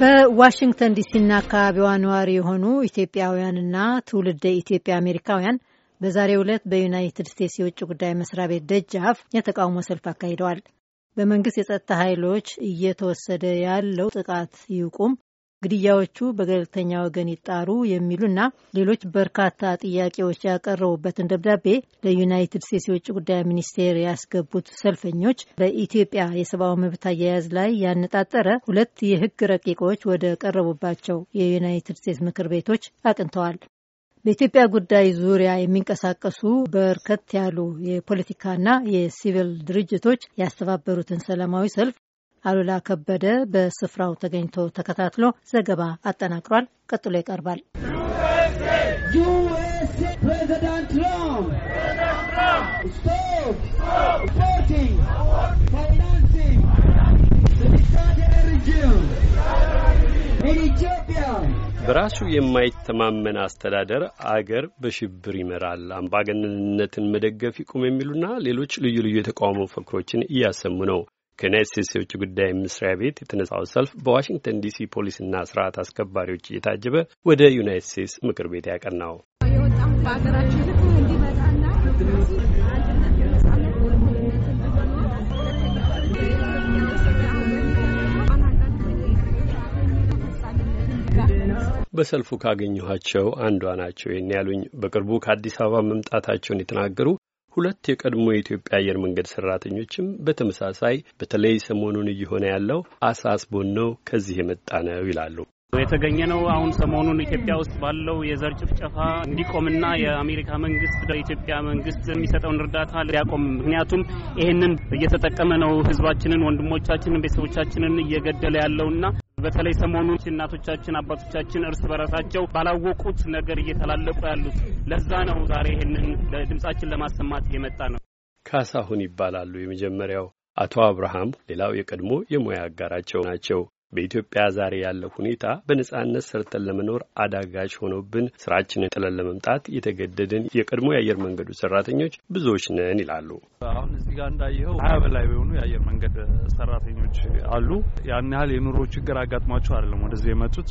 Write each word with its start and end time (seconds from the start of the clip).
በዋሽንግተን 0.00 0.94
ዲሲና 0.96 1.30
አካባቢዋ 1.38 1.88
ነዋሪ 2.02 2.30
የሆኑ 2.34 2.64
ኢትዮጵያውያንና 2.88 3.76
ትውልደ 4.08 4.44
ኢትዮጵያ 4.58 4.94
አሜሪካውያን 4.98 5.60
በዛሬው 6.00 6.42
ዕለት 6.44 6.62
በዩናይትድ 6.72 7.28
ስቴትስ 7.30 7.54
የውጭ 7.58 7.78
ጉዳይ 7.90 8.12
መስሪያ 8.18 8.44
ቤት 8.50 8.64
ደጃፍ 8.72 9.18
የተቃውሞ 9.36 9.84
ሰልፍ 9.86 10.04
አካሂደዋል። 10.12 10.60
በመንግስት 11.16 11.58
የጸጥታ 11.60 11.90
ኃይሎች 12.02 12.48
እየተወሰደ 12.70 13.44
ያለው 13.62 14.10
ጥቃት 14.16 14.54
ይቁም፣ 14.76 15.14
ግድያዎቹ 15.62 16.18
በገለልተኛ 16.38 16.90
ወገን 17.04 17.28
ይጣሩ 17.32 17.68
የሚሉና 17.90 18.40
ሌሎች 18.76 19.02
በርካታ 19.14 19.70
ጥያቄዎች 19.82 20.40
ያቀረቡበትን 20.48 21.30
ደብዳቤ 21.32 21.66
ለዩናይትድ 22.06 22.64
ስቴትስ 22.66 22.86
የውጭ 22.88 23.06
ጉዳይ 23.16 23.40
ሚኒስቴር 23.50 23.96
ያስገቡት 24.02 24.68
ሰልፈኞች 24.80 25.40
በኢትዮጵያ 25.60 26.24
የሰብአዊ 26.38 26.74
መብት 26.82 27.06
አያያዝ 27.10 27.46
ላይ 27.58 27.72
ያነጣጠረ 27.84 28.58
ሁለት 28.68 28.94
የሕግ 29.10 29.46
ረቂቆች 29.52 30.02
ወደ 30.12 30.34
ቀረቡባቸው 30.42 31.20
የዩናይትድ 31.40 31.98
ስቴትስ 32.00 32.22
ምክር 32.28 32.48
ቤቶች 32.52 32.82
አቅንተዋል። 33.04 33.58
በኢትዮጵያ 34.24 34.62
ጉዳይ 34.72 35.06
ዙሪያ 35.18 35.50
የሚንቀሳቀሱ 35.56 36.40
በርከት 36.72 37.26
ያሉ 37.36 37.58
የፖለቲካና 37.88 38.68
የሲቪል 38.94 39.50
ድርጅቶች 39.68 40.22
ያስተባበሩትን 40.40 41.20
ሰላማዊ 41.26 41.66
ሰልፍ 41.74 41.96
አሉላ 42.46 42.72
ከበደ 42.86 43.24
በስፍራው 43.52 44.12
ተገኝቶ 44.22 44.66
ተከታትሎ 44.76 45.22
ዘገባ 45.52 45.82
አጠናቅሯል። 46.10 46.66
ቀጥሎ 46.90 47.14
ይቀርባል። 47.18 47.60
በራሱ 61.86 62.18
የማይተማመን 62.30 63.36
አስተዳደር 63.42 64.02
አገር 64.30 64.64
በሽብር 64.80 65.34
ይመራል፣ 65.40 65.84
አምባገነንነትን 65.98 67.04
መደገፍ 67.12 67.56
ይቁም 67.62 67.84
የሚሉና 67.86 68.26
ሌሎች 68.46 68.72
ልዩ 68.84 68.96
ልዩ 69.06 69.14
የተቃውሞ 69.18 69.60
መፈክሮችን 69.64 70.26
እያሰሙ 70.28 70.78
ነው። 70.90 71.00
ከዩናይት 71.38 71.68
ስቴትስ 71.70 71.90
የውጭ 71.94 72.12
ጉዳይ 72.22 72.50
መስሪያ 72.58 72.92
ቤት 73.00 73.16
የተነሳው 73.22 73.64
ሰልፍ 73.72 73.92
በዋሽንግተን 74.04 74.60
ዲሲ 74.64 74.88
ፖሊስና 74.94 75.42
ስርዓት 75.50 75.76
አስከባሪዎች 75.82 76.44
እየታጀበ 76.48 76.96
ወደ 77.26 77.42
ዩናይት 77.56 77.86
ስቴትስ 77.88 78.14
ምክር 78.28 78.48
ቤት 78.52 78.68
ያቀናው 78.72 79.16
በሰልፉ 91.96 92.28
ካገኘኋቸው 92.42 93.26
አንዷ 93.44 93.74
ናቸው። 93.80 94.08
ይህን 94.12 94.32
ያሉኝ 94.34 94.62
በቅርቡ 94.80 95.10
ከአዲስ 95.24 95.56
አበባ 95.62 95.80
መምጣታቸውን 95.88 96.62
የተናገሩ 96.62 97.08
ሁለት 97.56 97.88
የቀድሞ 97.90 98.24
የኢትዮጵያ 98.32 98.72
አየር 98.78 98.96
መንገድ 99.02 99.26
ሰራተኞችም 99.32 100.08
በተመሳሳይ 100.26 100.96
በተለይ 101.20 101.54
ሰሞኑን 101.66 102.08
እየሆነ 102.12 102.44
ያለው 102.50 102.80
አሳስቦን 103.08 103.68
ነው 103.78 103.90
ከዚህ 104.08 104.38
የመጣ 104.40 104.80
ነው 104.88 105.06
ይላሉ። 105.10 105.38
የተገኘ 105.78 106.18
ነው። 106.30 106.40
አሁን 106.52 106.70
ሰሞኑን 106.76 107.18
ኢትዮጵያ 107.24 107.54
ውስጥ 107.60 107.74
ባለው 107.80 108.18
የዘር 108.28 108.52
ጭፍጨፋ 108.60 108.96
እንዲቆምና 109.26 109.84
የአሜሪካ 110.02 110.58
መንግስት 110.64 111.00
ለኢትዮጵያ 111.10 111.56
መንግስት 111.68 112.04
የሚሰጠውን 112.12 112.60
እርዳታ 112.62 113.02
ሊያቆም፣ 113.08 113.44
ምክንያቱም 113.56 114.02
ይህንን 114.40 114.74
እየተጠቀመ 114.96 115.58
ነው 115.64 115.72
ህዝባችንን፣ 115.88 116.44
ወንድሞቻችንን፣ 116.48 117.22
ቤተሰቦቻችንን 117.24 117.96
እየገደለ 118.04 118.56
ያለውና 118.64 119.04
በተለይ 119.46 119.74
ሰሞኑን 119.80 120.22
እናቶቻችን 120.30 120.98
አባቶቻችን 121.00 121.66
እርስ 121.68 121.82
በራሳቸው 121.90 122.44
ባላወቁት 122.54 123.20
ነገር 123.34 123.58
እየተላለቁ 123.62 124.18
ያሉት 124.30 124.56
ለዛ 124.90 125.10
ነው 125.28 125.38
ዛሬ 125.50 125.66
ይህንን 125.74 126.06
ድምጻችን 126.50 126.90
ለማሰማት 126.92 127.46
የመጣ 127.54 127.78
ነው። 127.94 128.00
ካሳሁን 128.46 129.04
ይባላሉ 129.04 129.52
የመጀመሪያው። 129.60 130.26
አቶ 130.56 130.74
አብርሃም 130.86 131.30
ሌላው 131.50 131.72
የቀድሞ 131.78 132.12
የሙያ 132.32 132.58
አጋራቸው 132.66 133.22
ናቸው። 133.28 133.60
በኢትዮጵያ 133.92 134.42
ዛሬ 134.56 134.74
ያለው 134.82 135.10
ሁኔታ 135.16 135.44
በነጻነት 135.68 136.24
ሰርተን 136.28 136.64
ለመኖር 136.66 137.02
አዳጋች 137.24 137.72
ሆኖብን 137.80 138.26
ስራችንን 138.42 138.92
ጥለን 138.94 139.16
ለመምጣት 139.18 139.64
የተገደድን 139.76 140.44
የቀድሞ 140.58 140.88
የአየር 140.94 141.18
መንገዱ 141.24 141.48
ሰራተኞች 141.60 142.14
ብዙዎች 142.36 142.64
ነን 142.76 143.00
ይላሉ። 143.02 143.30
አሁን 143.70 143.90
እዚህ 143.98 144.12
ጋር 144.18 144.28
እንዳየኸው 144.32 144.76
ሀያ 144.84 144.96
በላይ 145.04 145.24
የሆኑ 145.28 145.50
የአየር 145.58 145.82
መንገድ 145.88 146.16
ሰራተኞች 146.56 147.16
አሉ። 147.56 147.70
ያን 148.10 148.32
ያህል 148.36 148.50
የኑሮ 148.56 148.78
ችግር 148.96 149.18
አጋጥሟቸው 149.22 149.74
አይደለም 149.76 150.02
ወደዚህ 150.06 150.30
የመጡት፣ 150.32 150.70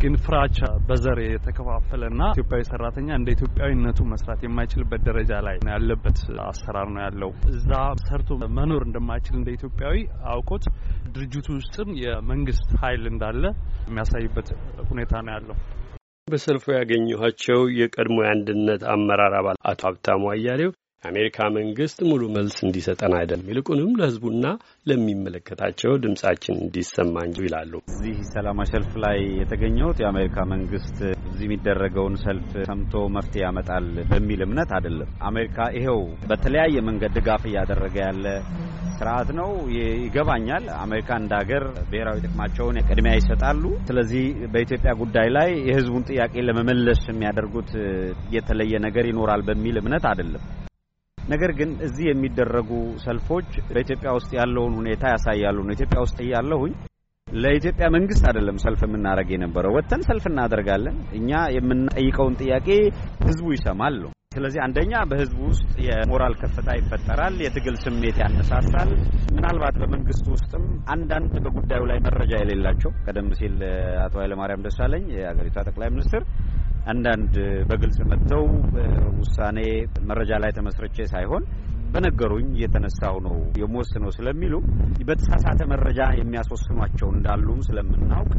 ግን 0.00 0.14
ፍራቻ 0.24 0.58
በዘር 0.88 1.18
የተከፋፈለና 1.24 2.20
ኢትዮጵያዊ 2.34 2.62
ሰራተኛ 2.70 3.08
እንደ 3.18 3.28
ኢትዮጵያዊነቱ 3.36 4.00
መስራት 4.12 4.40
የማይችልበት 4.46 5.00
ደረጃ 5.08 5.32
ላይ 5.46 5.56
ያለበት 5.72 6.18
አሰራር 6.48 6.88
ነው 6.94 7.02
ያለው። 7.06 7.30
እዛ 7.52 7.70
ሰርቶ 8.04 8.28
መኖር 8.58 8.82
እንደማይችል 8.88 9.34
እንደ 9.38 9.48
ኢትዮጵያዊ 9.58 9.96
አውቆት 10.32 10.64
ድርጅቱ 11.14 11.46
ውስጥም 11.58 11.90
የመንግስት 12.04 12.47
ኃይል 12.82 13.04
እንዳለ 13.12 13.42
የሚያሳይበት 13.88 14.48
ሁኔታ 14.90 15.12
ነው 15.26 15.32
ያለው። 15.36 15.56
በሰልፉ 16.28 16.64
ያገኘኋቸው 16.76 17.60
የቀድሞ 17.78 18.16
የአንድነት 18.24 18.82
አመራር 18.94 19.34
አባል 19.38 19.56
አቶ 19.70 19.80
ሀብታሙ 19.88 20.22
አያሌው 20.32 20.72
የአሜሪካ 21.04 21.44
መንግስት 21.56 21.98
ሙሉ 22.08 22.22
መልስ 22.34 22.56
እንዲሰጠን 22.64 23.12
አይደለም፣ 23.18 23.50
ይልቁንም 23.50 23.90
ለህዝቡና 23.98 24.46
ለሚመለከታቸው 24.86 25.92
ድምጻችን 26.02 26.56
እንዲሰማ 26.64 27.14
እንጂ 27.26 27.38
ይላሉ። 27.46 27.72
እዚህ 27.90 28.16
ሰላማዊ 28.30 28.66
ሰልፍ 28.72 28.90
ላይ 29.04 29.18
የተገኘሁት 29.38 30.00
የአሜሪካ 30.02 30.46
መንግስት 30.52 30.98
እዚህ 31.28 31.44
የሚደረገውን 31.46 32.16
ሰልፍ 32.24 32.50
ሰምቶ 32.68 33.04
መፍትሄ 33.16 33.42
ያመጣል 33.44 33.86
በሚል 34.10 34.42
እምነት 34.46 34.72
አይደለም። 34.78 35.12
አሜሪካ 35.30 35.68
ይሄው 35.78 36.00
በተለያየ 36.28 36.84
መንገድ 36.88 37.14
ድጋፍ 37.18 37.44
እያደረገ 37.50 37.96
ያለ 38.04 38.26
ስርዓት 38.98 39.30
ነው። 39.40 39.50
ይገባኛል። 39.76 40.64
አሜሪካ 40.82 41.10
እንደ 41.22 41.32
ሀገር 41.40 41.64
ብሔራዊ 41.90 42.18
ጥቅማቸውን 42.24 42.84
ቅድሚያ 42.88 43.14
ይሰጣሉ። 43.18 43.62
ስለዚህ 43.88 44.24
በኢትዮጵያ 44.52 44.94
ጉዳይ 45.02 45.30
ላይ 45.38 45.50
የህዝቡን 45.68 46.08
ጥያቄ 46.10 46.34
ለመመለስ 46.48 47.02
የሚያደርጉት 47.08 47.72
የተለየ 48.36 48.74
ነገር 48.88 49.06
ይኖራል 49.08 49.42
በሚል 49.50 49.78
እምነት 49.82 50.06
አይደለም። 50.10 50.44
ነገር 51.28 51.50
ግን 51.58 51.70
እዚህ 51.86 52.06
የሚደረጉ 52.08 52.70
ሰልፎች 53.04 53.48
በኢትዮጵያ 53.68 54.10
ውስጥ 54.18 54.30
ያለውን 54.38 54.76
ሁኔታ 54.78 55.04
ያሳያሉ 55.14 55.58
ነው። 55.64 55.74
ኢትዮጵያ 55.76 55.98
ውስጥ 56.04 56.18
እያለሁኝ 56.24 56.74
ለኢትዮጵያ 57.26 57.86
መንግስት 57.94 58.22
አይደለም 58.28 58.60
ሰልፍ 58.62 58.82
የምናደርግ 58.84 59.30
የነበረው። 59.34 59.74
ወጥተን 59.76 60.04
ሰልፍ 60.06 60.26
እናደርጋለን። 60.30 60.96
እኛ 61.18 61.30
የምንጠይቀውን 61.56 62.38
ጥያቄ 62.42 62.68
ህዝቡ 63.26 63.48
ይሰማል 63.56 63.96
ነው። 64.04 64.10
ስለዚህ 64.34 64.60
አንደኛ 64.64 64.92
በህዝቡ 65.10 65.38
ውስጥ 65.50 65.70
የሞራል 65.84 66.34
ከፍታ 66.40 66.68
ይፈጠራል፣ 66.78 67.34
የትግል 67.44 67.76
ስሜት 67.84 68.16
ያነሳሳል። 68.22 68.90
ምናልባት 69.36 69.76
በመንግስት 69.82 70.26
ውስጥም 70.34 70.64
አንዳንድ 70.94 71.32
በጉዳዩ 71.44 71.82
ላይ 71.90 71.98
መረጃ 72.06 72.32
የሌላቸው 72.40 72.92
ቀደም 73.04 73.28
ሲል 73.38 73.56
አቶ 74.04 74.14
ኃይለማርያም 74.22 74.64
ደሳለኝ 74.66 75.04
የሀገሪቷ 75.16 75.56
ጠቅላይ 75.68 75.90
ሚኒስትር 75.94 76.24
አንዳንድ 76.88 77.34
በግልጽ 77.70 77.98
መጥተው 78.10 78.44
ውሳኔ 79.18 79.58
መረጃ 80.10 80.30
ላይ 80.42 80.52
ተመስርቼ 80.58 81.06
ሳይሆን 81.12 81.42
በነገሩኝ 81.92 82.48
የተነሳው 82.62 83.16
ነው 83.26 83.36
የምወስነው 83.60 84.10
ስለሚሉ 84.16 84.54
በተሳሳተ 85.08 85.60
መረጃ 85.70 86.00
የሚያስወስኗቸው 86.18 87.08
እንዳሉም 87.14 87.60
ስለምናውቅ 87.68 88.32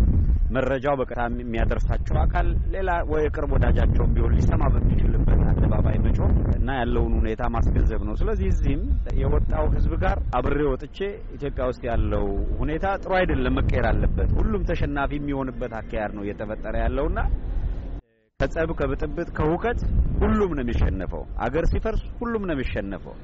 መረጃው 0.55 0.95
በቀጥታ 0.99 1.23
የሚያደርሳቸው 1.39 2.15
አካል 2.21 2.47
ሌላ 2.73 2.91
ወይ 3.11 3.21
የቅርብ 3.25 3.51
ወዳጃቸውን 3.55 4.13
ቢሆን 4.15 4.33
ሊሰማ 4.37 4.63
በሚችልበት 4.75 5.41
አደባባይ 5.51 5.97
መጮህ 6.05 6.29
እና 6.55 6.77
ያለውን 6.79 7.13
ሁኔታ 7.19 7.41
ማስገንዘብ 7.55 8.01
ነው። 8.07 8.15
ስለዚህ 8.21 8.47
እዚህም 8.53 8.81
የወጣው 9.21 9.65
ህዝብ 9.75 9.93
ጋር 10.03 10.17
አብሬ 10.39 10.61
ወጥቼ 10.71 10.97
ኢትዮጵያ 11.37 11.65
ውስጥ 11.71 11.83
ያለው 11.91 12.25
ሁኔታ 12.61 12.85
ጥሩ 13.03 13.13
አይደለም፣ 13.19 13.55
መቀየር 13.59 13.87
አለበት። 13.91 14.31
ሁሉም 14.39 14.65
ተሸናፊ 14.69 15.13
የሚሆንበት 15.19 15.75
አካሄድ 15.81 16.13
ነው 16.17 16.25
እየተፈጠረ 16.27 16.75
ያለውና 16.85 17.19
ከጸብ፣ 18.39 18.69
ከብጥብጥ፣ 18.79 19.27
ከሁከት 19.37 19.79
ሁሉም 20.19 20.51
ነው 20.57 20.63
የሚሸነፈው። 20.63 21.23
አገር 21.45 21.65
ሲፈርስ 21.71 22.03
ሁሉም 22.19 22.43
ነው 22.47 22.55
የሚሸነፈው። 22.55 23.15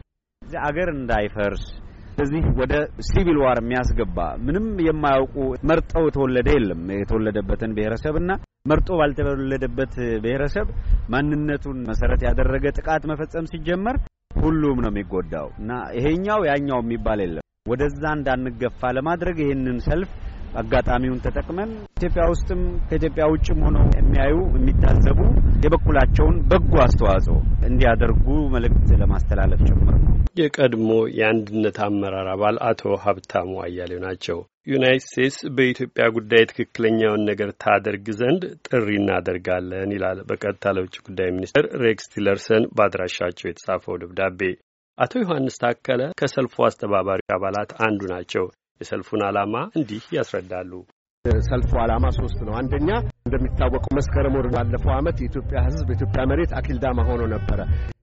አገር 0.61 0.89
እንዳይፈርስ 0.93 1.63
ስለዚህ 2.09 2.43
ወደ 2.59 2.73
ሲቪል 3.07 3.37
ዋር 3.43 3.57
የሚያስገባ 3.61 4.17
ምንም 4.45 4.65
የማያውቁ 4.85 5.35
መርጠው 5.69 6.03
የተወለደ 6.07 6.49
የለም። 6.55 6.81
የተወለደበትን 6.95 7.75
ብሔረሰብና 7.77 8.29
መርጦ 8.65 8.89
ባልተወለደበት 8.99 9.95
ብሔረሰብ 10.23 10.67
ማንነቱን 11.13 11.79
መሰረት 11.89 12.21
ያደረገ 12.27 12.65
ጥቃት 12.77 13.03
መፈጸም 13.11 13.49
ሲጀመር 13.51 13.97
ሁሉም 14.39 14.79
ነው 14.83 14.91
የሚጎዳው 14.93 15.49
እና 15.59 15.71
ይሄኛው 15.97 16.41
ያኛው 16.51 16.79
የሚባል 16.83 17.21
የለም። 17.25 17.43
ወደዛ 17.65 18.03
እንዳንገፋ 18.17 18.91
ለማድረግ 18.97 19.37
ይህንን 19.43 19.77
ሰልፍ 19.85 20.09
አጋጣሚውን 20.55 21.21
ተጠቅመን 21.25 21.69
ኢትዮጵያ 21.97 22.23
ውስጥም 22.31 22.61
ከኢትዮጵያ 22.87 23.25
ውጭም 23.31 23.61
ሆነው 23.65 23.85
የሚያዩ 23.97 24.35
የሚታዘቡ 24.55 25.19
የበኩላቸውን 25.65 26.35
በጎ 26.49 26.73
አስተዋጽኦ 26.85 27.37
እንዲያደርጉ 27.69 28.25
መልእክት 28.55 28.89
ለማስተላለፍ 29.01 29.61
ጭምር 29.69 29.95
ነው። 29.97 30.11
የቀድሞ 30.39 30.89
የአንድነት 31.17 31.77
አመራር 31.85 32.27
አባል 32.31 32.57
አቶ 32.69 32.81
ሀብታሙ 33.03 33.51
አያሌው 33.65 33.99
ናቸው። 34.05 34.39
ዩናይት 34.67 35.03
ስቴትስ 35.05 35.37
በኢትዮጵያ 35.55 36.05
ጉዳይ 36.15 36.43
ትክክለኛውን 36.49 37.25
ነገር 37.29 37.49
ታደርግ 37.63 38.05
ዘንድ 38.19 38.43
ጥሪ 38.67 38.87
እናደርጋለን 38.99 39.91
ይላል 39.95 40.19
በቀጥታ 40.29 40.73
ለውጭ 40.77 40.95
ጉዳይ 41.07 41.29
ሚኒስትር 41.35 41.67
ሬክስ 41.83 42.07
ቲለርሰን 42.13 42.65
በአድራሻቸው 42.75 43.49
የተጻፈው 43.49 43.99
ደብዳቤ። 44.03 44.41
አቶ 44.97 45.13
ዮሐንስ 45.21 45.57
ታከለ 45.61 46.01
ከሰልፉ 46.19 46.55
አስተባባሪ 46.67 47.21
አባላት 47.35 47.71
አንዱ 47.85 48.01
ናቸው። 48.11 48.45
የሰልፉን 48.81 49.23
ዓላማ 49.27 49.55
እንዲህ 49.75 50.05
ያስረዳሉ። 50.15 50.71
ሰልፉ 51.47 51.71
ዓላማ 51.83 52.05
ሶስት 52.17 52.39
ነው። 52.47 52.53
አንደኛ 52.59 52.89
እንደሚታወቀው 53.25 53.93
መስከረም 53.97 54.35
ወር 54.37 54.47
ባለፈው 54.53 54.91
ዓመት 54.97 55.17
የኢትዮጵያ 55.21 55.59
ሕዝብ 55.67 55.85
በኢትዮጵያ 55.89 56.23
መሬት 56.31 56.51
አኪልዳማ 56.59 57.05
ሆኖ 57.07 57.21
ነበረ። 57.33 57.59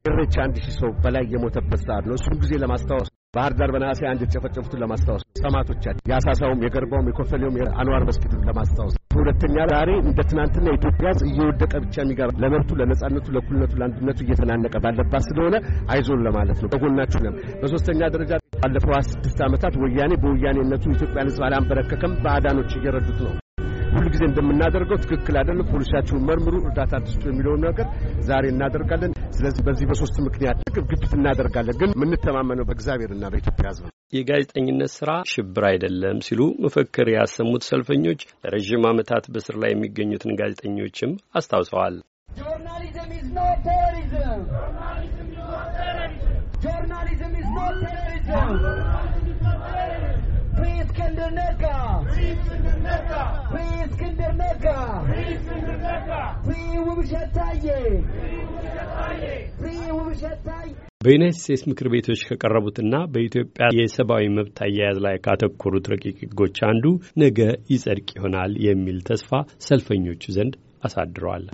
ኢሬቻ 0.08 0.34
አንድ 0.44 0.56
ሺህ 0.64 0.74
ሰው 0.80 0.90
በላይ 1.04 1.24
የሞተበት 1.32 1.82
ሰዓት 1.84 2.06
ነው። 2.08 2.16
እሱም 2.18 2.38
ጊዜ 2.42 2.52
ለማስታወስ 2.62 3.08
ባህር 3.34 3.52
ዳር 3.58 3.70
በነሐሴ 3.74 4.00
አንድ 4.08 4.22
የተጨፈጨፉትን 4.24 4.80
ለማስታወስ 4.82 5.22
ሰማዕቶቻችን 5.42 6.02
የአሳሳውም፣ 6.10 6.64
የገርባውም፣ 6.64 7.08
የኮፈሌውም 7.10 7.56
የአንዋር 7.60 8.02
መስጊዱን 8.08 8.42
ለማስታወስ 8.48 8.96
ሁለተኛ 9.16 9.56
ዛሬ 9.72 9.90
እንደ 10.02 10.20
ትናንትና 10.28 10.66
የኢትዮጵያ 10.70 11.08
እየወደቀ 11.28 11.72
ብቻ 11.84 11.96
የሚገባ 12.02 12.36
ለመብቱ፣ 12.44 12.78
ለነጻነቱ፣ 12.80 13.26
ለእኩልነቱ፣ 13.36 13.72
ለአንድነቱ 13.80 14.20
እየተናነቀ 14.26 14.74
ባለባት 14.84 15.24
ስለሆነ 15.28 15.54
አይዞን 15.90 16.24
ለማለት 16.26 16.60
ነው። 16.62 16.70
በጎናችሁ 16.74 17.20
ለም 17.26 17.36
በሶስተኛ 17.62 18.10
ደረጃ 18.16 18.32
ባለፈው 18.62 18.92
ስድስት 19.06 19.38
ዓመታት 19.44 19.74
ወያኔ 19.82 20.12
በወያኔነቱ 20.22 20.84
ኢትዮጵያን 20.92 21.28
ሕዝብ 21.28 21.42
አላንበረከከም። 21.46 22.12
ባዕዳኖች 22.24 22.72
እየረዱት 22.76 23.18
ነው። 23.24 23.32
ሁሉ 23.94 24.04
ጊዜ 24.12 24.22
እንደምናደርገው 24.28 24.98
ትክክል 25.02 25.34
አይደለም፣ 25.40 25.66
ፖሊሲያችሁን 25.72 26.22
መርምሩ፣ 26.28 26.54
እርዳታ 26.62 26.92
አትስጡ 26.98 27.22
የሚለውን 27.30 27.64
ነገር 27.66 27.86
ዛሬ 28.28 28.44
እናደርጋለን። 28.52 29.16
ስለዚህ 29.36 29.62
በዚህ 29.66 29.88
በሶስት 29.90 30.16
ምክንያት 30.26 30.58
ግፊት 30.90 31.12
እናደርጋለን። 31.18 31.78
ግን 31.80 31.92
የምንተማመነው 31.96 32.66
በእግዚአብሔርና 32.68 33.24
በኢትዮጵያ 33.34 33.66
ሕዝብ 33.70 33.84
ነው። 33.86 33.92
የጋዜጠኝነት 34.12 34.92
ስራ 34.96 35.10
ሽብር 35.32 35.66
አይደለም 35.70 36.18
ሲሉ 36.26 36.40
መፈክር 36.64 37.08
ያሰሙት 37.16 37.64
ሰልፈኞች 37.70 38.22
ለረዥም 38.44 38.86
ዓመታት 38.90 39.26
በስር 39.34 39.58
ላይ 39.64 39.72
የሚገኙትን 39.74 40.38
ጋዜጠኞችም 40.40 41.12
አስታውሰዋል። 41.34 41.96
Journalism 42.36 43.10
is 43.14 43.28
not 43.30 43.56
terrorism. 43.62 44.38
በዩናይትድ 61.04 61.38
ስቴትስ 61.38 61.62
ምክር 61.68 61.86
ቤቶች 61.92 62.20
ከቀረቡትና 62.28 62.94
በኢትዮጵያ 63.12 63.68
የሰብአዊ 63.78 64.26
መብት 64.36 64.58
አያያዝ 64.66 64.98
ላይ 65.06 65.16
ካተኮሩት 65.24 65.88
ረቂቅ 65.92 66.16
ሕጎች 66.22 66.58
አንዱ 66.68 66.84
ነገ 67.22 67.40
ይጸድቅ 67.72 68.08
ይሆናል 68.16 68.54
የሚል 68.66 69.00
ተስፋ 69.10 69.30
ሰልፈኞቹ 69.66 70.34
ዘንድ 70.36 70.54
አሳድረዋል። 70.84 71.46